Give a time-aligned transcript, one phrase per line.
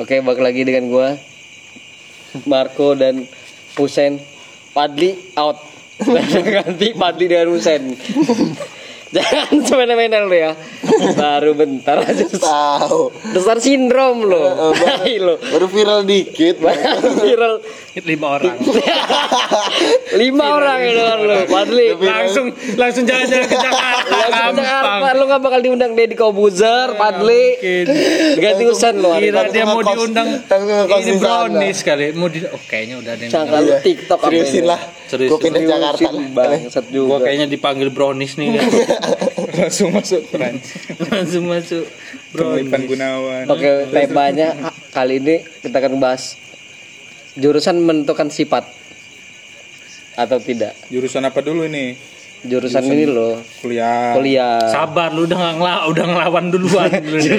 [0.00, 1.20] Oke, balik lagi dengan gua
[2.48, 3.28] Marco dan
[3.76, 4.16] Husen.
[4.72, 5.60] Padli out.
[6.56, 7.92] Ganti Padli dengan Husen.
[9.12, 10.56] Jangan semena-mena lo ya.
[11.12, 12.24] Baru bentar aja.
[12.24, 13.12] Tahu.
[13.36, 14.72] Besar sindrom lo.
[14.72, 15.36] Tai lo.
[15.36, 16.56] Baru viral dikit.
[17.20, 17.60] Viral
[17.92, 18.56] lima orang
[20.20, 21.36] lima orang ya dengar lo.
[21.44, 21.92] Padli.
[22.00, 22.46] langsung
[22.80, 27.60] langsung jalan-jalan ke Jakarta Langsung Jakarta, gampang lo gak bakal diundang Deddy Kobuzer, Padli.
[28.40, 29.12] Ganti Husen lo.
[29.20, 30.40] kira dia mau diundang
[31.04, 34.64] ini brownies kali mau di oh kayaknya udah ada yang Sangka lu TikTok apa Seriusin
[34.64, 34.80] lah.
[35.12, 35.28] Serius.
[35.28, 36.08] Gue pindah Jakarta.
[36.32, 37.28] Bangsat juga.
[37.28, 38.56] kayaknya dipanggil brownies nih.
[39.58, 40.64] langsung masuk Frans
[41.10, 41.84] langsung masuk.
[42.32, 43.44] Ivan brownies Gunawan.
[43.52, 44.48] Oke, temanya
[44.94, 46.40] kali ini kita akan bahas
[47.36, 48.64] jurusan menentukan sifat
[50.12, 50.76] atau tidak.
[50.92, 51.96] jurusan apa dulu ini
[52.42, 54.58] Jurusan ini loh, kuliah kuliah.
[54.66, 57.38] sabar lu udah ngela udah ngelawan duluan lu nih.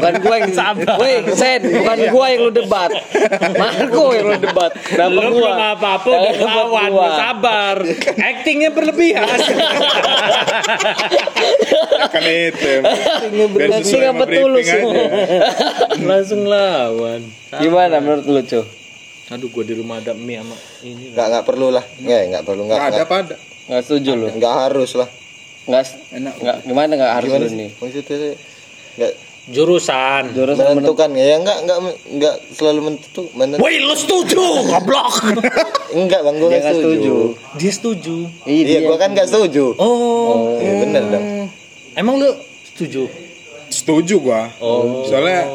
[0.00, 0.96] Bukan gua yang Sabar.
[0.96, 2.88] Woi, Sen, bukan gua yang lu debat.
[3.52, 4.72] Marco yang lu debat.
[4.80, 5.52] Kenapa lu gua?
[5.52, 7.76] belum apa-apa udah Kenapa ngelawan lu sabar
[8.18, 9.28] actingnya berlebihan
[12.08, 12.72] kan itu
[13.48, 14.66] biar Acting sesuai apa tulus
[16.00, 18.60] langsung lawan Gimana menurut lu, Cu?
[19.28, 21.84] aduh gua di rumah ada mie sama ini Nggak nggak perlu lah.
[22.00, 22.78] Nggak nggak perlu nggak.
[22.80, 23.36] nggak ada pada
[23.68, 24.26] Nggak setuju lu?
[24.32, 25.08] nggak harus lah.
[25.64, 27.70] Nggak enak nggak gimana nggak harus Gimana nih?
[27.74, 28.16] Maksudnya
[28.96, 29.12] nggak
[29.48, 31.78] jurusan Jurusan menentukan menentukan ya nggak nggak
[32.14, 35.12] nggak selalu menentu menentu Woi lu setuju goblok
[35.96, 36.92] enggak bang gue dia nggak setuju.
[36.92, 37.14] setuju.
[37.56, 38.80] dia setuju Iya, iya dia.
[38.84, 41.24] gue kan nggak setuju oh Iya, bener dong
[41.94, 42.28] emang lu
[42.66, 43.02] setuju
[43.68, 45.04] setuju gua Oh.
[45.04, 45.48] soalnya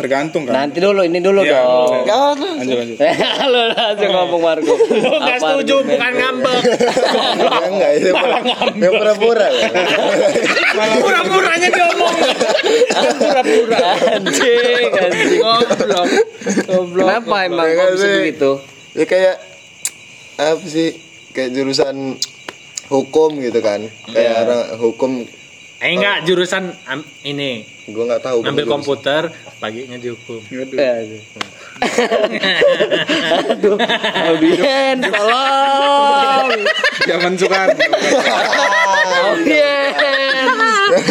[0.00, 2.02] tergantung kan Nanti dulu, ini dulu Iya, dong.
[2.02, 2.96] ada lanjut lanjut
[3.52, 4.74] lu langsung ngomong Marco.
[4.74, 6.60] lu nggak Apa setuju bukan ngambek
[7.40, 8.08] Ya, enggak itu
[8.76, 9.68] yang pura-pura ya.
[10.96, 12.14] pura-puranya diomong
[13.16, 13.78] pura-pura
[14.10, 15.40] Anjing, anjing.
[15.40, 16.06] goblok
[16.62, 17.04] Goblok.
[17.04, 18.50] Kenapa emang kok bisa begitu?
[18.90, 19.36] ya kayak
[20.36, 20.88] apa sih
[21.30, 22.18] kayak jurusan
[22.86, 24.42] hukum gitu kan kayak Iya.
[24.42, 25.10] orang hukum
[25.80, 28.74] eh enggak jurusan am- ini gue nggak tahu ngambil jurusan.
[28.76, 29.22] komputer
[29.56, 30.76] paginya dihukum Waduh.
[30.76, 31.20] Eh, aduh.
[33.42, 33.76] Aduh,
[34.28, 36.48] Audien, tolong.
[37.02, 37.80] zaman Soekarno
[39.26, 40.46] Audien.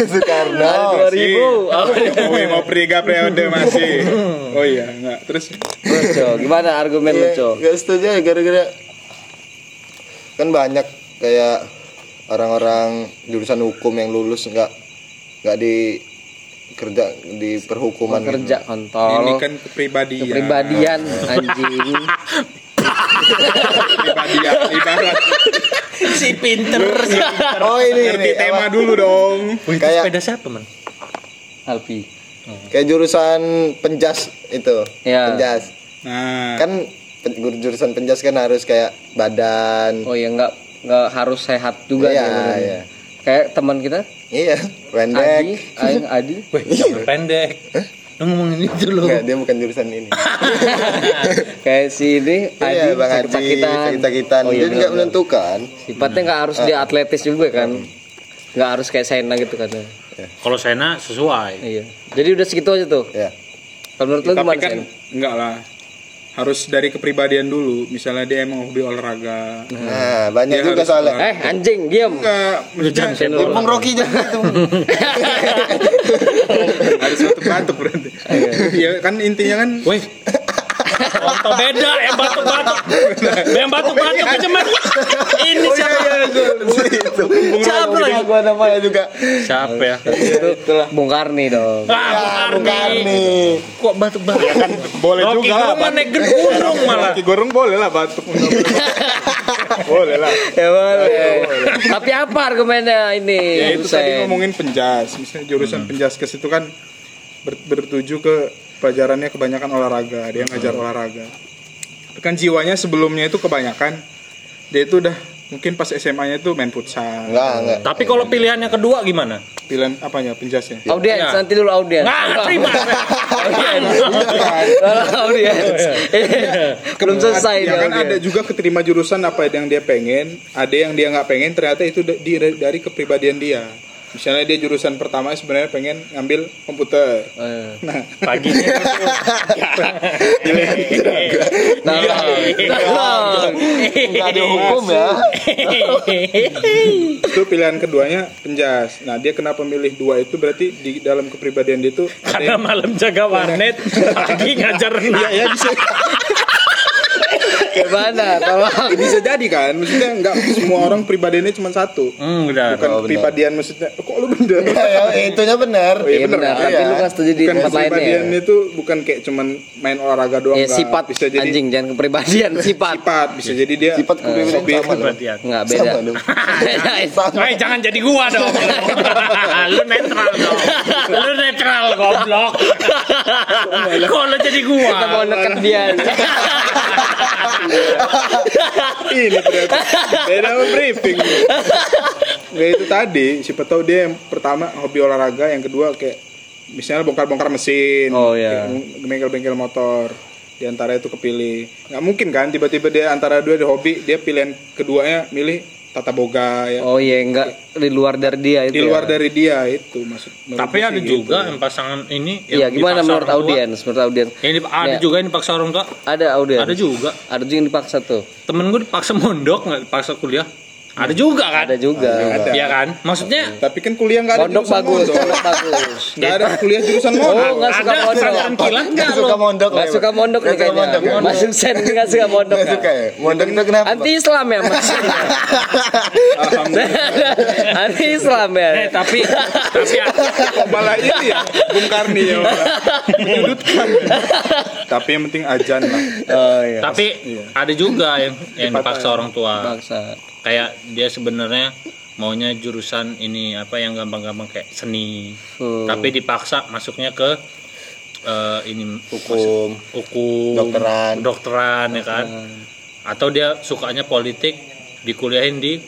[0.06, 0.70] Soekarno
[1.10, 1.74] 2000.
[1.74, 2.12] Audien.
[2.12, 4.06] Jokowi mau periga periode masih
[4.52, 5.50] oh iya enggak terus
[5.80, 7.48] Terus, Co, gimana argumen lu, Iya, Co?
[7.56, 8.64] nggak setuju ya gara-gara
[10.36, 10.86] kan banyak
[11.18, 11.58] kayak
[12.30, 12.88] orang-orang
[13.26, 14.70] jurusan hukum yang lulus nggak
[15.42, 15.98] nggak di
[16.70, 18.30] kerja di perhukuman gitu.
[18.32, 19.10] Kerja kontol.
[19.20, 21.98] ini kan kepribadian kepribadian anjing.
[23.90, 25.16] kepribadian ibarat
[26.12, 28.72] si pinter si pinter oh ini ngerti ini tema apa?
[28.72, 30.64] dulu dong Wih, itu Kayak- sepeda siapa man
[31.66, 32.06] Alpi.
[32.72, 33.40] kayak jurusan
[33.78, 35.34] penjas itu Iya.
[35.34, 35.62] penjas
[36.00, 36.70] nah kan
[37.60, 42.26] jurusan penjas kan harus kayak badan Oh ya nggak nggak harus sehat juga Iya,
[42.56, 42.80] iya.
[43.20, 45.44] Kayak teman kita iya Adi, pendek
[45.76, 46.36] Aing Adi.
[46.78, 47.50] Jangan pendek
[48.16, 50.08] lu ngomongin itu lu Nggak, dia bukan jurusan ini
[51.64, 53.76] Kayak si ini Adi iya bang Haji sakit-sakitan.
[53.86, 57.70] sakit-sakitan Oh, iya, dia nggak menentukan Sifatnya nggak harus dia atletis juga kan.
[58.50, 59.68] Nggak harus kayak Sena gitu kan.
[60.38, 61.84] kalau Sena sesuai Iya.
[62.12, 63.04] Jadi udah segitu aja tuh.
[63.10, 63.32] ya
[63.94, 64.80] Kalau menurut lu gimana kan Sen?
[65.10, 65.54] enggak lah
[66.30, 67.90] harus dari kepribadian dulu.
[67.90, 69.66] Misalnya dia emang hobi olahraga.
[69.70, 71.14] Nah banyak Dia juga harus soalnya.
[71.18, 72.12] Eh anjing diam.
[72.18, 73.50] enggak Ya.
[73.50, 74.40] Bang Rocky jangan gitu.
[77.00, 78.10] Harus batuk-batuk berarti.
[78.78, 80.02] Ya kan intinya kan Wih,
[81.20, 82.49] Contoh beda yang batuk-batuk.
[83.50, 84.64] Yang batuk-batuk aja mah.
[85.40, 85.98] Ini siapa?
[87.60, 88.20] Siapa lagi?
[88.22, 89.08] gua namanya juga
[89.40, 89.96] Siapa ya?
[90.90, 91.84] Bung Karni dong.
[91.86, 94.48] Ah, Bung Karni Kok batuk-batuk?
[94.52, 97.10] kan boleh Rocky juga lah mah naik gunung malah.
[97.10, 98.24] Rocky Gerung boleh lah batuk
[99.82, 101.08] boleh lah Ya boleh.
[101.88, 103.40] Tapi apa argumennya ini?
[103.56, 106.66] ya itu tadi ngomongin penjas misalnya jurusan penjaskes itu kan
[107.40, 108.36] ber- bertuju ke
[108.78, 111.24] pelajarannya kebanyakan olahraga dia ngajar olahraga
[112.18, 113.94] kan jiwanya sebelumnya itu kebanyakan
[114.68, 115.14] dia itu udah
[115.50, 119.38] mungkin pas SMA-nya itu main futsal enggak enggak Tapi kalau pilihannya kedua gimana?
[119.66, 121.30] pilihan apanya penjasnya Audiens, Ya.
[121.30, 122.02] nanti dulu audiens.
[122.02, 122.70] Nggak terima.
[123.46, 123.86] audiens.
[125.14, 125.70] audiens.
[126.98, 131.06] Belum selesai ya kan ada juga keterima jurusan apa yang dia pengen ada yang dia
[131.10, 132.02] nggak pengen ternyata itu
[132.56, 133.62] dari kepribadian dia
[134.14, 137.70] misalnya dia jurusan pertama sebenarnya pengen ngambil komputer Eh.
[137.86, 138.68] nah paginya
[142.66, 143.54] tolong.
[143.90, 145.08] Nggak ada hukum ya.
[147.30, 151.94] itu pilihan keduanya penjas nah dia kenapa milih dua itu berarti di dalam kepribadian dia
[151.94, 153.78] itu karena malam jaga warnet
[154.18, 155.70] pagi ngajar renang ya bisa
[157.72, 158.26] Gimana?
[158.38, 158.90] Tolong.
[159.00, 163.52] bisa jadi kan maksudnya nggak semua orang pribadiannya cuma satu hmm benar bukan Oh, pribadian
[163.54, 165.96] maksudnya kok lu bener ya, ya, itunya benar.
[166.02, 166.66] Iya benar, Iya.
[166.68, 167.88] tapi lu kan setuju di tempat lainnya.
[167.88, 168.38] kepribadian ya?
[168.40, 169.46] itu bukan kayak cuman
[169.78, 172.96] main olahraga doang Ya sifat bisa jadi anjing jangan kepribadian sifat.
[172.98, 175.34] sifat bisa jadi dia Sifat kepribadian hobi sama ya.
[175.38, 175.80] Enggak beda.
[175.80, 176.16] Sama dong.
[177.40, 178.50] Eh jangan jadi gua dong.
[179.70, 180.58] lu netral dong.
[181.96, 182.52] Goblok.
[184.10, 184.90] Kok lu jadi gua?
[184.90, 185.82] Kita mau neket dia.
[189.10, 189.76] ini ternyata
[190.26, 191.18] beda sama briefing
[192.54, 196.16] ya itu tadi siapa tahu dia yang pertama hobi olahraga yang kedua kayak
[196.72, 198.70] misalnya bongkar-bongkar mesin Oh, iya.
[199.02, 200.10] bengkel-bengkel motor
[200.60, 204.52] di antara itu kepilih nggak mungkin kan tiba-tiba dia antara dua ada hobi dia pilihan
[204.76, 208.72] keduanya milih tata boga ya Oh iya, enggak di luar dari dia itu.
[208.72, 209.08] di luar ya.
[209.10, 211.48] dari dia itu maksud Tapi ada juga gitu.
[211.48, 213.78] yang pasangan ini Iya, yang gimana menurut audiens?
[213.80, 214.30] Menurut audiens.
[214.38, 214.98] Yang dip- ada Ya.
[214.98, 215.84] juga yang dipaksa orang tua.
[216.04, 216.62] Ada audiens.
[216.62, 217.10] Ada juga.
[217.26, 218.22] Ada juga yang dipaksa tuh.
[218.44, 220.46] Temen gue dipaksa mondok nggak dipaksa kuliah.
[220.92, 221.64] Ada juga kan?
[221.64, 222.10] Ada juga.
[222.10, 222.50] Ada.
[222.50, 222.86] Iya kan?
[223.00, 225.38] Maksudnya tapi kan kuliah nggak ada Pondok jurusan bagus, mondok.
[225.40, 226.02] bagus.
[226.14, 228.10] nggak ada kuliah jurusan mondok Oh, nggak suka mondok.
[228.10, 229.20] pesantren kilat nggak Nggak lo?
[229.20, 229.70] suka mondok.
[229.70, 230.80] Nggak suka mondok nih Nggak suka kayaknya.
[230.82, 231.14] mondok ya?
[231.22, 232.56] Masuk sen nggak suka mondok.
[232.56, 233.08] Nggak suka ya?
[233.16, 233.86] Mondok itu kenapa?
[233.88, 235.18] Anti Islam ya maksudnya.
[236.36, 236.90] alhamdulillah
[237.80, 238.70] Anti Islam ya.
[238.76, 239.18] Eh tapi
[239.70, 239.96] tapi
[240.72, 242.38] malah ini ya Bung Karni ya
[243.16, 243.88] menyudutkan
[244.86, 246.80] tapi yang penting ajan lah Oh iya.
[246.80, 247.06] tapi
[247.52, 249.76] ada juga yang yang dipaksa orang tua.
[249.76, 250.14] Paksa.
[250.40, 251.72] Kayak dia sebenarnya
[252.16, 255.32] maunya jurusan ini apa yang gampang-gampang kayak seni.
[255.56, 255.84] Hmm.
[255.84, 257.36] Tapi dipaksa masuknya ke
[258.22, 259.72] eh, ini Hukum.
[259.92, 261.14] hukum, Dokteran.
[261.20, 262.26] kedokteran, ya kan.
[263.04, 264.56] Atau dia sukanya politik,
[265.02, 265.80] dikuliahin di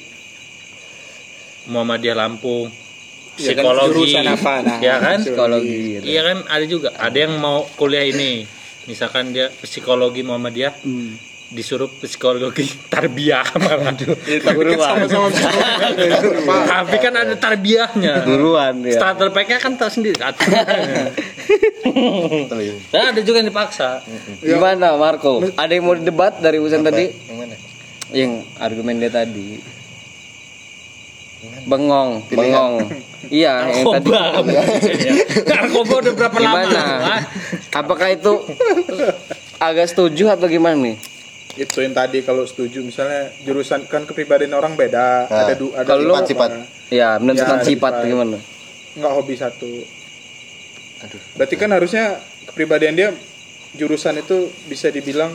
[1.68, 2.68] Muhammadiyah Lampung.
[2.68, 4.12] Kan, Psikologi.
[4.12, 4.78] jurusan apa, nah.
[4.80, 5.18] ya kan?
[5.24, 5.76] Psikologi.
[5.96, 6.04] gitu.
[6.04, 6.88] Iya kan ada juga.
[6.96, 8.44] Ada yang mau kuliah ini.
[8.84, 11.16] Misalkan dia psikologi Muhammadiyah Hmm.
[11.52, 13.92] Disuruh psikologi tarbiyah malah.
[13.92, 16.08] tapi kan sama-sama psikologi.
[16.72, 18.24] Tapi kan ada tarbiyahnya.
[18.24, 18.96] Guruan ya.
[18.96, 20.16] Starter pack-nya kan tahu sendiri.
[22.92, 24.00] nah, ada juga yang dipaksa.
[24.40, 25.44] Gimana Marco?
[25.54, 27.12] Ada yang mau debat dari Usen tadi?
[27.28, 27.54] Yang mana?
[28.12, 29.60] Yang argumen dia tadi.
[31.68, 32.74] Bengong, bengong.
[33.28, 34.08] Iya, yang tadi.
[35.46, 35.94] Narkoba.
[36.02, 37.20] Udah berapa lama?
[37.74, 38.32] Apakah itu
[39.60, 41.11] agak setuju atau gimana nih?
[41.54, 45.84] Itu yang tadi kalau setuju misalnya jurusan kan kepribadian orang beda Nah, ada du, ada
[45.84, 46.50] kalau lu- sifat-sifat.
[46.88, 48.06] Ya, menentukan Ya, sifat sifat.
[48.06, 48.38] gimana?
[48.92, 49.72] nggak hobi satu
[51.32, 52.04] berarti kan harusnya
[52.44, 53.08] kepribadian dia
[53.72, 55.32] jurusan itu bisa dibilang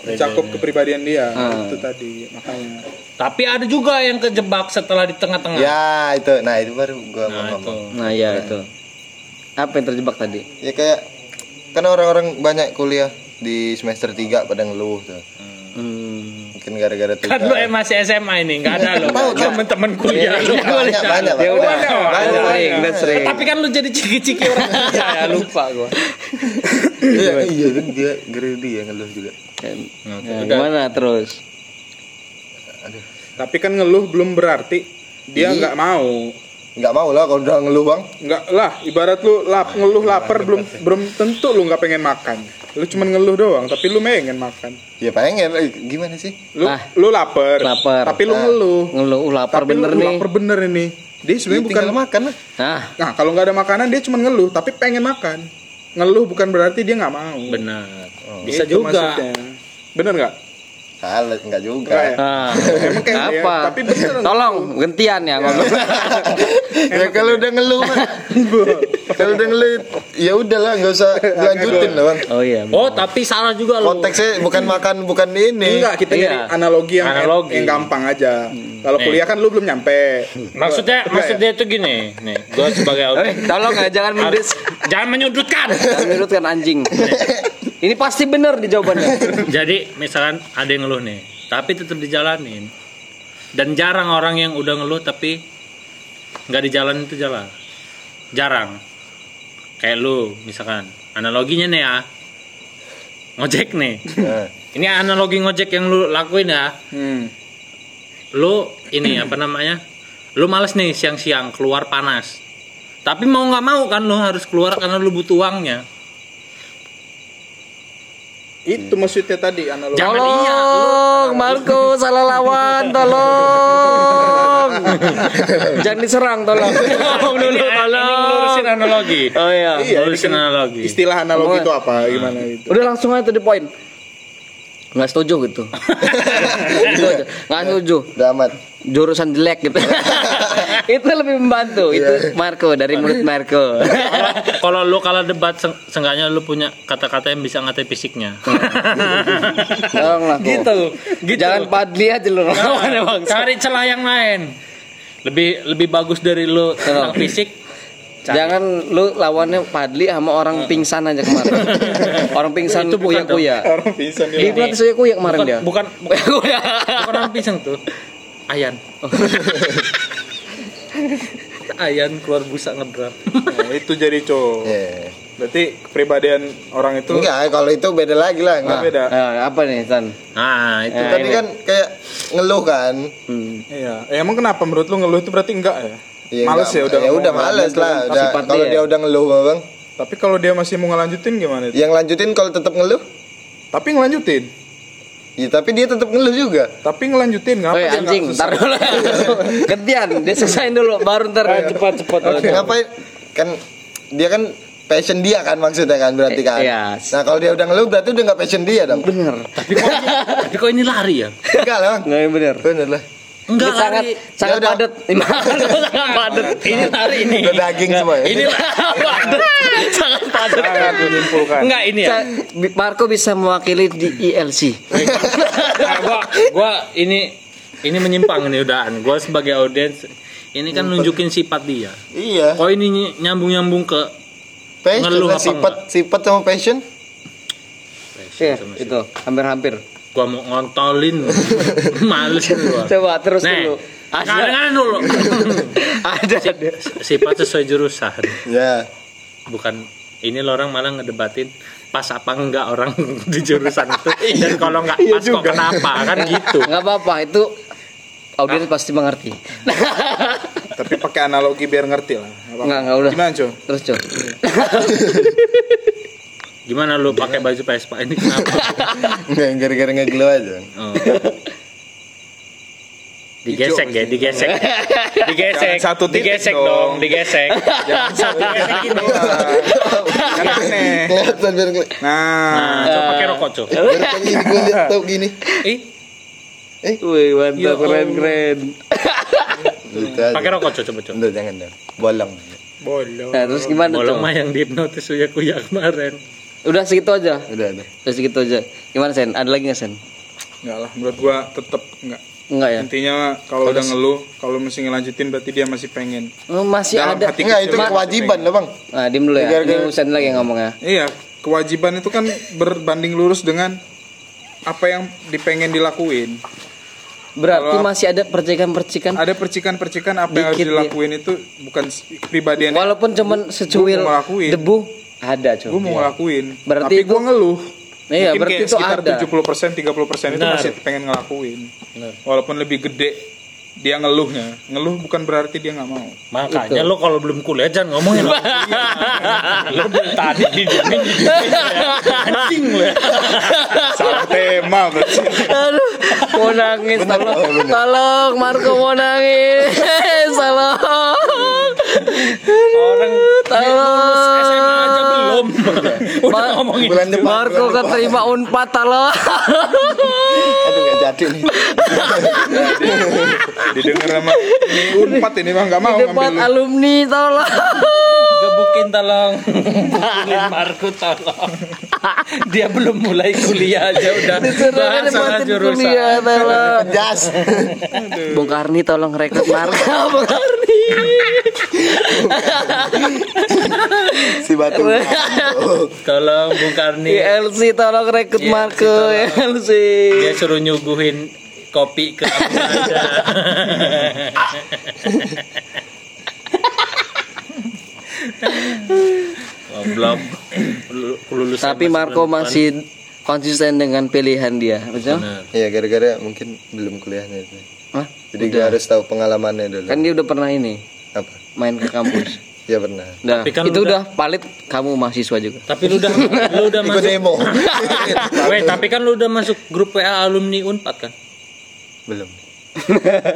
[0.00, 1.66] mencakup kepribadian dia Ah.
[1.66, 2.86] itu tadi makanya
[3.16, 5.60] Tapi ada juga yang kejebak setelah di tengah-tengah.
[5.60, 7.52] Ya itu, nah itu baru gua Nah, itu.
[7.60, 7.80] ngomong.
[7.92, 8.64] Nah, ya itu.
[9.54, 10.40] Apa yang terjebak tadi?
[10.56, 11.04] Ya kayak
[11.70, 15.20] kan orang-orang banyak kuliah di semester 3 pada ngeluh tuh.
[15.36, 15.49] Hmm.
[16.70, 17.34] Mungkin gara-gara tugas.
[17.34, 19.10] Kan lu eh, masih SMA ini, nggak ada lo.
[19.42, 20.54] Temen-temen kuliah lu.
[20.54, 22.30] banyak, banyak, Ya udah, banyak, banyak.
[22.30, 23.24] sering, udah sering.
[23.26, 25.88] Tapi kan lu jadi ciki-ciki orang kerja ya lupa gua.
[27.02, 29.32] Iya, iya kan dia gara dia ngeluh juga.
[29.60, 29.74] Ya,
[30.46, 31.50] gimana terus?
[33.36, 34.84] tapi kan ngeluh belum berarti
[35.32, 36.28] dia nggak mau
[36.70, 38.00] Nggak mau lah kalau udah ngeluh bang.
[38.20, 42.38] nggak lah ibarat lu lap, ngeluh lapar belum belum tentu lu nggak pengen makan
[42.70, 46.30] lu cuman ngeluh doang tapi lu pengen makan Ya pengen, eh, gimana sih?
[46.54, 46.78] lu Ah.
[46.94, 48.06] lu lapar Lapar.
[48.06, 48.40] tapi lu Ah.
[48.40, 50.06] ngeluh Ngeluh uh, lapar tapi bener lu, nih.
[50.14, 50.86] lapar bener ini
[51.20, 52.34] dia Ya, sebenarnya bukan tinggal makan lah.
[52.56, 55.38] Nah, nah kalau nggak ada makanan dia cuma ngeluh tapi pengen makan
[55.92, 58.06] ngeluh bukan berarti dia nggak mau Benar.
[58.40, 59.18] Bisa Itu juga.
[59.18, 59.32] maksudnya.
[59.92, 60.32] bener nggak
[61.00, 61.88] Salah, enggak juga.
[61.88, 62.14] Nggak ya?
[62.14, 62.48] nah.
[62.52, 63.56] Emang kayak dia, apa?
[63.66, 64.12] tapi bener.
[64.20, 65.68] Tolong gantian ya ngomong.
[67.00, 67.96] ya kalau udah ngeluh mah.
[69.10, 69.70] kalau udah ngeluh
[70.12, 71.12] ya udahlah nggak usah
[71.46, 72.18] lanjutin lah bang.
[72.28, 72.60] Oh iya.
[72.68, 73.88] Oh, tapi salah juga lu.
[73.88, 75.80] Konteksnya bukan makan bukan ini.
[75.80, 76.20] Enggak, kita Iya.
[76.22, 77.52] nyari analogi yang Analogi.
[77.54, 78.32] yang gampang aja.
[78.80, 79.04] Kalau Nih.
[79.06, 80.28] kuliah kan lu belum nyampe.
[80.52, 84.48] Maksudnya Enggak maksudnya itu gini, nih, gua sebagai Eh, audiens tolong ya jangan menudis,
[84.84, 85.68] jangan menyudutkan.
[85.70, 86.80] jangan menurutkan anjing.
[87.80, 89.08] Ini pasti benar di jawabannya.
[89.56, 92.68] Jadi misalkan ada yang ngeluh nih, tapi tetap dijalanin.
[93.50, 95.40] Dan jarang orang yang udah ngeluh tapi
[96.46, 97.48] nggak dijalanin itu jalan.
[98.36, 98.78] Jarang.
[99.80, 101.94] Kayak lu misalkan analoginya nih ya.
[103.40, 103.94] Ngojek nih.
[104.20, 106.70] Nah, Ini analogi ngojek yang lu lakuin ya.
[106.94, 107.26] Hmm.
[108.36, 109.90] Lu ini apa namanya?
[110.38, 112.38] lu males nih siang-siang keluar panas
[113.02, 115.82] tapi mau nggak mau kan lu harus keluar karena lu butuh uangnya
[118.60, 119.96] Itu maksudnya tadi analogi.
[119.96, 121.00] Jangan iya, lu-
[121.30, 124.70] Tolong, Marco salah lawan, tolong.
[125.84, 126.68] Jangan diserang, tolong.
[126.68, 128.60] Tolong dulu, tolong.
[128.60, 129.80] analogi Oh iya.
[129.80, 132.04] Iya, ini ngelurusin kan analogi Istilah analogi itu apa?
[132.06, 132.66] Gimana itu?
[132.68, 133.64] Udah langsung aja to the point.
[134.90, 135.62] Nggak setuju gitu.
[136.84, 137.24] Gitu aja.
[137.46, 137.96] Nggak setuju.
[138.12, 138.50] Udah amat.
[138.82, 139.78] Jurusan jelek gitu.
[140.92, 141.90] itu lebih membantu.
[141.90, 143.78] Itu Marco dari mulut Marco.
[144.64, 148.40] kalau lu kalah debat seng- seenggaknya lu punya kata-kata yang bisa ngatain fisiknya
[149.94, 150.38] Tolong lah.
[150.38, 150.76] Gitu
[151.22, 152.56] gitu Jangan padli aja lu bang.
[153.22, 154.40] cari celah yang lain
[155.20, 157.60] lebih lebih bagus dari lu tentang fisik
[158.20, 161.56] Jangan lu lawannya Padli sama orang pingsan aja kemarin.
[162.38, 163.56] orang pingsan Itu bukan kuya-kuya.
[163.64, 164.52] Orang bisa Di nih.
[164.52, 165.58] pelatih saya kuya kemarin bukan, dia.
[165.64, 166.58] bukan bukan Kuya.
[166.60, 167.80] bukan orang pisang tuh
[168.46, 168.76] ayan
[171.84, 174.66] ayan keluar busa ngedrap Nah, itu jadi cowok.
[174.66, 175.10] Iya.
[175.36, 178.60] Berarti kepribadian orang itu Enggak, kalau itu beda lagi lah.
[178.60, 178.80] Enggak.
[178.82, 179.02] beda.
[179.06, 180.04] Nah, apa nih San?
[180.30, 181.30] nah itu Tadi ini.
[181.30, 181.88] kan kayak
[182.30, 182.94] ngeluh kan.
[183.24, 183.54] Hmm.
[183.64, 183.94] Iya.
[184.06, 185.96] Eh, emang kenapa menurut lu ngeluh itu berarti enggak ya?
[186.30, 186.76] Iya, males enggak.
[186.76, 187.00] ya udah.
[187.00, 187.96] Ya udah males lah.
[188.04, 188.70] Tapi Udah, kalau dia.
[188.70, 189.60] dia udah ngeluh, Bang.
[189.96, 191.74] Tapi kalau dia masih mau ngelanjutin gimana itu?
[191.76, 193.00] Yang lanjutin kalau tetap ngeluh,
[193.70, 194.44] Tapi ngelanjutin.
[195.38, 196.66] Ya tapi dia tetap ngeluh juga.
[196.80, 198.76] Tapi ngelanjutin ngapa dia anjing, ntar dulu.
[199.70, 202.20] Gantian, dia selesaiin dulu baru ntar cepat cepat.
[202.42, 202.86] Ngapain?
[203.34, 203.48] Kan
[204.10, 204.42] dia kan
[204.90, 206.58] passion dia kan maksudnya kan berarti kan.
[206.58, 206.98] Eh, iya.
[206.98, 209.06] Nah kalau dia udah ngeluh berarti udah nggak passion dia dong.
[209.06, 209.46] Bener.
[209.54, 210.08] tapi kok ini,
[210.50, 211.88] tapi kok ini lari ya Enggak lah.
[211.94, 212.00] Bang.
[212.10, 212.54] Nggak bener.
[212.58, 213.02] Bener lah.
[213.46, 214.70] Enggak Ini sangat lari sangat udah.
[214.70, 214.90] padat.
[215.80, 216.46] sangat padat.
[216.62, 218.24] ini lari ini Udah daging semua ya.
[218.26, 218.42] ini
[218.98, 219.40] padat
[219.90, 221.60] sangat padat Sangat menyimpulkan.
[221.62, 222.16] enggak ini ya
[222.72, 224.60] Marco bisa mewakili di E ILC.
[225.78, 226.18] nah, gua
[226.50, 227.32] gua ini
[227.80, 230.04] ini menyimpang nih udahan gua sebagai audiens
[230.50, 232.54] ini kan nunjukin sifat dia Iya.
[232.54, 234.00] kok ini nyambung nyambung ke
[234.80, 236.80] Passion Ngeluh apa sifat sifat sama passion.
[238.32, 239.76] Iya, itu hampir-hampir.
[240.10, 241.22] Gua mau ngontolin
[242.10, 243.76] males gua Coba terus Nih, dulu.
[244.10, 244.96] kadang-kadang dulu
[246.18, 246.36] Ada.
[246.42, 246.70] ada.
[246.98, 248.86] sifat sesuai jurusan Ya.
[249.46, 249.86] bukan
[250.20, 251.48] ini lo orang malah ngedebatin
[251.88, 252.90] pas apa enggak orang
[253.32, 257.42] di jurusan itu dan kalau enggak pas kok kenapa kan gitu Nggak apa-apa, itu
[258.36, 259.28] audiens pasti mengerti.
[260.72, 262.24] Tapi pakai analogi biar ngerti lah.
[262.24, 262.64] Nggak apa-apa.
[262.64, 263.12] Nggak, nggak udah.
[263.12, 263.46] Gimana, Co?
[263.60, 264.00] Terus coba.
[266.70, 268.54] Gimana lu pakai baju Vespa ini kenapa
[269.30, 270.56] Nggak gara-gara ngegeluh aja.
[270.76, 270.94] oh.
[273.40, 274.50] digesek ya digesek
[275.28, 276.66] digesek Jangan satu titik digesek dong.
[276.68, 277.48] dong digesek
[277.88, 279.00] Jangan satu titik gini.
[280.30, 281.00] Kan aneh.
[281.08, 281.98] Kelihatan biar kelihatan.
[281.98, 285.28] Nah, nah coba pakai rokok cok Biar kayak gini gue lihat tau gini.
[285.66, 285.78] ih
[286.80, 288.14] Wih, mantap Ya keren Allah.
[288.14, 288.58] keren.
[289.90, 291.74] Gitu pakai rokok cok coba cok Udah jangan dong.
[291.96, 292.32] Bolong.
[292.80, 293.30] bolong.
[293.30, 294.22] Nah, terus gimana bolong tuh?
[294.22, 296.12] mah yang dihipnotis uya kuya kemarin
[296.62, 297.40] Udah segitu aja.
[297.42, 297.86] Udah, udah.
[297.86, 298.60] Udah segitu aja.
[298.90, 299.32] Gimana Sen?
[299.32, 299.92] Ada lagi nggak Sen?
[300.60, 302.20] Enggak lah, menurut gua tetap enggak.
[302.50, 302.80] Enggak ya?
[302.82, 303.14] Intinya
[303.46, 306.28] kalau udah ngeluh, kalau mesti ngelanjutin berarti dia masih pengen.
[306.46, 307.32] Oh, masih Dalam ada.
[307.32, 308.66] hati Enggak itu kewajiban lah bang.
[308.90, 309.48] Nah, diem dulu ya.
[309.48, 310.70] Gara-gara- Ini Husen lagi yang ngomong ya.
[310.82, 311.06] Iya,
[311.40, 312.24] kewajiban itu kan
[312.54, 313.78] berbanding lurus dengan
[314.60, 316.36] apa yang dipengen dilakuin.
[317.30, 319.12] Berarti Kalau- masih ada percikan-percikan.
[319.14, 320.72] Ada percikan-percikan apa yang harus Dikit, ya.
[320.76, 321.84] dilakuin itu bukan
[322.26, 322.74] pribadian.
[322.74, 324.02] Walaupun cuman secuil
[324.50, 324.76] debu
[325.20, 325.72] ada coba.
[325.72, 326.44] Gue mau ngelakuin.
[326.64, 327.58] Berarti tapi gue ngeluh.
[328.10, 329.14] Iya, Mungkin berarti kayak itu sekitar ada.
[329.22, 330.54] 70% 30% itu Benar.
[330.58, 331.60] masih pengen ngelakuin.
[331.94, 332.12] Benar.
[332.26, 333.10] Walaupun lebih gede
[333.80, 334.58] dia ngeluhnya.
[334.66, 336.04] Ngeluh bukan berarti dia nggak mau.
[336.34, 338.34] makanya lo kalau belum kuliah jangan ngomongin lo
[339.78, 342.86] lo dari tadi di diemin, di anjing lo
[343.96, 345.22] Salah tema berarti.
[345.48, 345.90] Aduh,
[346.34, 347.56] mau nangis tolong.
[347.64, 349.70] Tolong Marco mau nangis.
[350.40, 351.72] Tolong.
[352.74, 353.14] orang
[353.48, 354.29] Tolong.
[355.70, 357.26] Belum udah ngomongin Bulan depan.
[357.26, 357.84] Marco bulan depan.
[357.86, 359.12] keterima Unpad tolong.
[360.66, 361.42] Aduh nggak jadi nih.
[363.70, 364.32] Didengar sama
[364.66, 366.34] ini unpad ini mah nggak mau Di depan ngambil.
[366.34, 366.42] lu.
[366.42, 367.50] alumni tolong.
[368.40, 371.52] gebukin tolong pukulin Marco tolong
[372.48, 376.84] dia belum mulai kuliah aja udah Disuruh bahas jurusan kuliah tolong.
[376.88, 377.20] Jas.
[378.32, 379.76] Bung Karni tolong rekrut Marco
[380.08, 380.59] Bung Karni.
[384.42, 384.82] Si batu.
[386.02, 389.14] tolong Bung Karni ILC tolong rekrut Iya, Marco tolong.
[389.30, 389.70] ILC.
[390.20, 391.30] dia suruh nyuguhin
[391.70, 392.26] kopi ke
[399.70, 400.20] Goblok.
[401.30, 402.82] Lulusan Tapi Marco masih
[403.22, 405.22] konsisten dengan pilihan dia, betul?
[405.52, 407.56] Iya gara-gara mungkin belum kuliahnya itu.
[408.30, 409.86] Jadi gue harus tahu pengalamannya dulu.
[409.86, 410.78] Kan dia udah pernah ini
[411.12, 411.30] Apa?
[411.54, 412.30] main ke kampus.
[412.68, 413.02] Ya pernah.
[413.26, 414.38] Nah, Tapi kan itu udah- udah palit
[414.70, 415.58] kamu mahasiswa juga.
[415.60, 416.12] Tapi lu udah
[416.52, 417.34] lu udah masuk demo.
[418.50, 421.10] Weh, tapi kan lu udah masuk grup WA alumni Unpad kan?
[422.06, 422.30] Belum.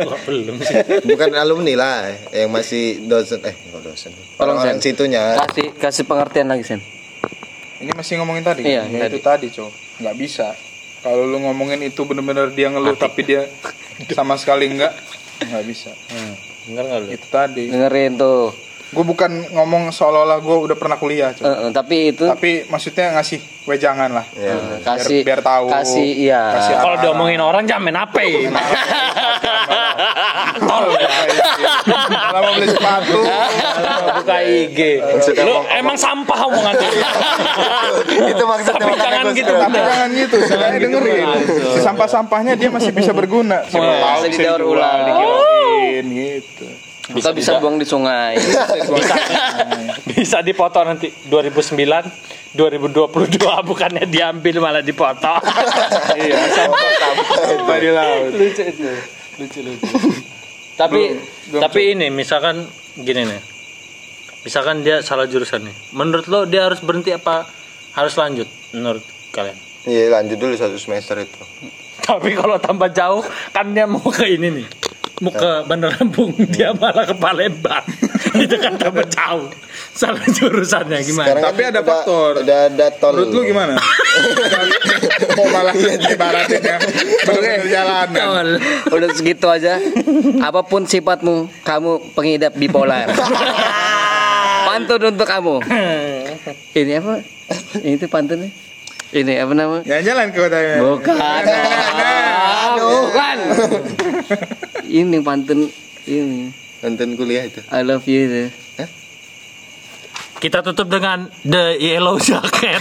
[0.07, 0.79] Wah, belum sih.
[1.03, 1.99] Bukan alumni lah,
[2.31, 4.15] yang masih dosen eh kok dosen.
[4.39, 4.87] Tolong, Orang-orang Sen.
[4.87, 5.35] situnya.
[5.41, 6.79] Kasih kasih pengertian lagi, Sen.
[7.83, 8.63] Ini masih ngomongin tadi.
[8.63, 9.99] Iya, Ya, itu tadi, Cok.
[9.99, 10.55] Nggak bisa.
[11.05, 13.45] Kalau lu ngomongin itu bener-bener dia ngeluh tapi dia
[14.17, 14.97] sama sekali enggak,
[15.45, 15.93] nggak bisa.
[16.09, 16.33] Hmm.
[16.65, 17.09] Dengar enggak lu?
[17.13, 17.65] Itu tadi.
[17.69, 18.57] Dengerin tuh.
[18.95, 21.35] Gue bukan ngomong seolah-olah gue udah pernah kuliah.
[21.35, 24.27] Eh, eh, tapi itu Tapi maksudnya ngasih wejangan lah.
[24.39, 24.55] Ya.
[24.55, 25.67] eh, kasih biar tahu.
[25.69, 26.57] Kasih iya.
[26.57, 28.17] Kasih Kalau diomongin orang jangan main HP.
[30.63, 30.85] Tol.
[32.35, 33.19] Kalau mau beli sepatu.
[34.19, 34.79] Buka IG.
[35.47, 36.91] Lu emang sampah omongan lu.
[38.35, 39.53] itu maksudnya Tapi jangan gitu.
[39.55, 41.27] Tapi jangan gitu, jangan dengerin.
[41.47, 43.63] Si sampah-sampahnya dia masih bisa berguna.
[43.71, 44.99] Siapa tahu bisa bisa didaur ulang.
[45.07, 46.67] dikilauin gitu.
[47.15, 48.35] Kita bisa buang di sungai.
[48.51, 49.15] bisa
[50.11, 53.35] bisa dipoto nanti 2009 2022
[53.67, 55.43] bukannya diambil malah dipoto
[56.23, 56.91] Iya, sampah
[57.51, 58.31] sampah di laut.
[58.31, 58.91] lucu itu
[59.43, 60.34] lucu lucu
[60.75, 61.19] tapi
[61.55, 62.67] tapi ini misalkan
[62.99, 63.43] gini nih.
[64.45, 65.77] Misalkan dia salah jurusan nih.
[65.97, 67.49] Menurut lo dia harus berhenti apa
[67.97, 69.57] harus lanjut menurut kalian?
[69.89, 71.41] Iya lanjut dulu satu semester itu.
[72.07, 74.69] tapi kalau tambah jauh kan dia mau ke ini nih.
[75.23, 77.87] Mau ke Bandar Lampung dia malah ke Palembang
[78.45, 79.47] itu kan tambah jauh
[79.95, 82.31] salah jurusannya gimana Sekarang Tapi kan ada udah- faktor.
[82.43, 83.13] Udah ada tol.
[83.15, 83.73] Menurut lu gimana?
[85.37, 86.77] Mau malah ibaratin ya
[87.25, 88.47] bener jalanan.
[88.89, 89.79] Udah segitu aja.
[90.41, 93.07] Apa pun sifatmu, kamu pengidap bipolar.
[94.67, 95.63] Pantun untuk kamu.
[96.73, 97.15] Ini apa?
[97.79, 98.49] Ini tuh pantunnya.
[99.11, 99.79] Ini apa nama?
[99.81, 100.75] Jalan-jalan ke kotanya.
[100.81, 101.15] Bukan.
[101.15, 103.39] Ah, Bukan.
[104.85, 105.71] Ini pantun
[106.05, 106.64] ini.
[106.85, 107.65] Nonton kuliah itu.
[107.73, 108.45] I love you itu.
[110.37, 112.77] kita tutup dengan The Yellow Jacket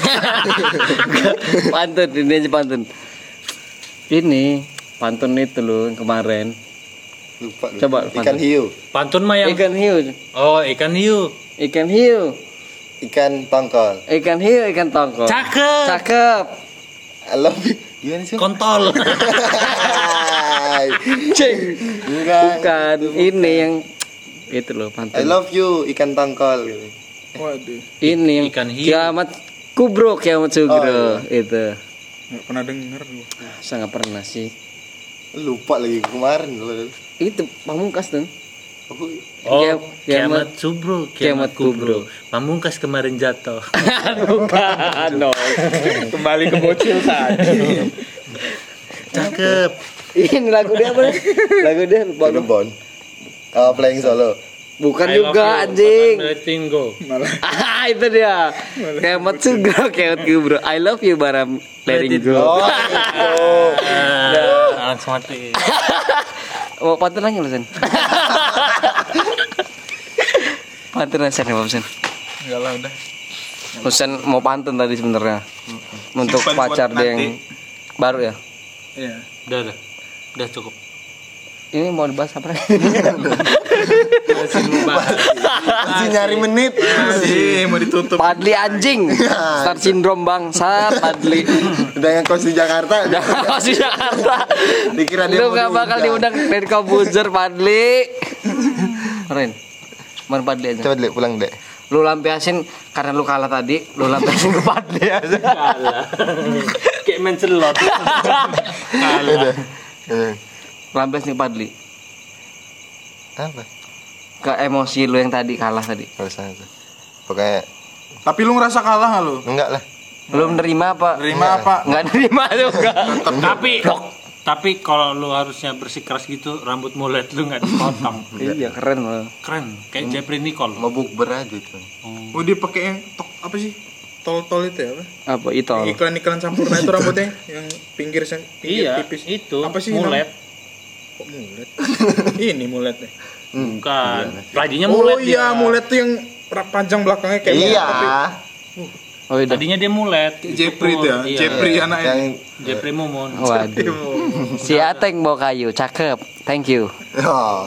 [1.73, 2.83] pantun ini aja pantun.
[4.11, 4.59] Ini
[4.99, 6.51] pantun itu loh kemarin.
[7.39, 7.71] Lupa.
[7.71, 7.79] gua.
[7.79, 8.43] Coba, Ikan Fanta.
[8.43, 8.67] hiu.
[8.91, 12.35] pantun mah yang Ikan hiu, oh ikan hiu ikan hiu,
[12.99, 13.95] Ikan tongkol.
[14.11, 15.27] ikan hiu, ikan tongkol.
[15.31, 16.43] cakep Cakep.
[17.31, 17.79] I love you.
[18.03, 18.35] Gimana sih?
[18.35, 18.91] kontol
[20.73, 20.87] Hai.
[21.31, 21.57] Cing.
[22.01, 22.43] Bukan.
[22.57, 22.97] Bukan.
[23.13, 23.73] Ini yang
[24.49, 25.21] itu loh I pantun.
[25.23, 26.87] love you ikan tongkol gitu.
[27.35, 28.85] Waduh, Ini yang Ikan hiu.
[28.87, 29.29] kiamat
[29.73, 31.73] kubro kiamat sugro itu.
[32.23, 33.25] nggak pernah denger gua.
[33.59, 34.49] Sangat pernah sih.
[35.35, 36.85] Lupa lagi kemarin gua.
[37.17, 38.25] Itu pamungkas tuh.
[38.85, 39.09] Oh, oh
[39.59, 43.63] Kiam- kiamat, kiamat- subro kiamat kiamat kubro pamungkas kemarin jatuh
[44.29, 45.33] Bukan dong.
[46.09, 47.89] Kembali ke bocil tadi.
[49.09, 49.71] cakep
[50.13, 51.09] Ini lagu dia apa?
[51.65, 52.29] Lagu dia gua.
[52.29, 52.67] Cirebon.
[53.53, 54.37] Oh, playing solo.
[54.77, 56.15] Bukan I love juga you, anjing.
[56.17, 58.49] but I'm letting go Malah Ah itu dia.
[58.73, 60.57] Kiamat sugro kiamat kubro.
[60.65, 62.41] I love you baram letting go.
[62.57, 62.73] Ah,
[64.93, 65.53] langsung mati
[66.83, 67.63] Mau pantun lagi lu Sen?
[70.93, 71.85] pantun aja Sen, Bob, Sen.
[72.43, 72.93] enggak lah udah.
[73.87, 75.41] Husen mau pantun tadi sebenarnya.
[76.13, 77.39] Untuk pacar dia yang
[77.95, 78.33] baru ya.
[78.93, 79.15] Iya.
[79.47, 79.92] udah udah
[80.33, 80.73] udah cukup
[81.69, 82.53] Ini mau dibahas apa?
[85.83, 86.77] Masih nyari menit.
[86.77, 88.17] Masih mau ditutup.
[88.17, 89.09] Padli anjing.
[89.65, 91.41] Star syndrome bangsat Padli.
[91.93, 93.09] Udah ngekos di Jakarta.
[93.09, 94.45] Jangan masih Jakarta.
[94.93, 96.29] Dikira dia Lu mau gak bakal diundang.
[96.29, 98.05] dari Kobuzer Padli.
[99.25, 99.49] Keren.
[100.29, 100.81] Mana Padli aja.
[100.83, 101.49] Coba deh pulang deh.
[101.89, 105.37] Lu lampiasin karena lu kalah tadi, lu lampiasin ke Padli aja.
[107.03, 107.73] kayak main celot
[109.25, 109.53] Udah.
[110.09, 110.33] Eh,
[110.91, 111.67] ke Padli.
[113.39, 113.63] Apa?
[114.43, 116.03] Ke emosi lu yang tadi kalah tadi.
[116.05, 116.43] Gak usah.
[116.51, 116.69] gak usah.
[117.23, 117.61] Pokoknya
[118.23, 119.35] Tapi lu ngerasa kalah nggak lu?
[119.47, 119.83] enggak lah.
[120.31, 121.17] Lu nerima apa?
[121.19, 121.75] Terima apa?
[121.87, 122.91] Enggak nerima juga.
[123.47, 123.81] tapi
[124.43, 129.23] tapi kalau lu harusnya bersikeras gitu rambut mulet lu nggak dipotong Iya keren loh.
[129.39, 131.79] keren kayak Jeffrey Nicole Mau bukber aja itu.
[132.35, 133.71] Oh dia pakai yang tok apa sih?
[134.23, 135.03] Tol-tol itu ya apa?
[135.29, 135.75] Apa itu?
[135.89, 139.23] Iklan-iklan sampurna itu rambutnya yang pinggir sen- pinggir iya tipis.
[139.25, 140.27] itu Apa sih mulet namanya?
[141.13, 141.69] Kok mulet?
[142.49, 143.09] Ini muletnya.
[143.53, 145.45] bukan tadinya Oh mulet iya, dia.
[145.53, 146.09] mulet tuh yang
[146.67, 147.85] panjang belakangnya kayak mulet, Iya.
[147.85, 148.05] tapi
[149.25, 149.45] Oh iya.
[149.45, 151.37] tadinya dia mulet Jeffrey itu ya, Iya.
[151.37, 152.09] Jeffrey anaknya.
[152.09, 152.21] Yang
[152.59, 153.97] Jeffrey Mumun Waduh.
[154.63, 156.17] Si Ateng bawa kayu, cakep.
[156.43, 156.89] Thank you.
[157.19, 157.61] oh.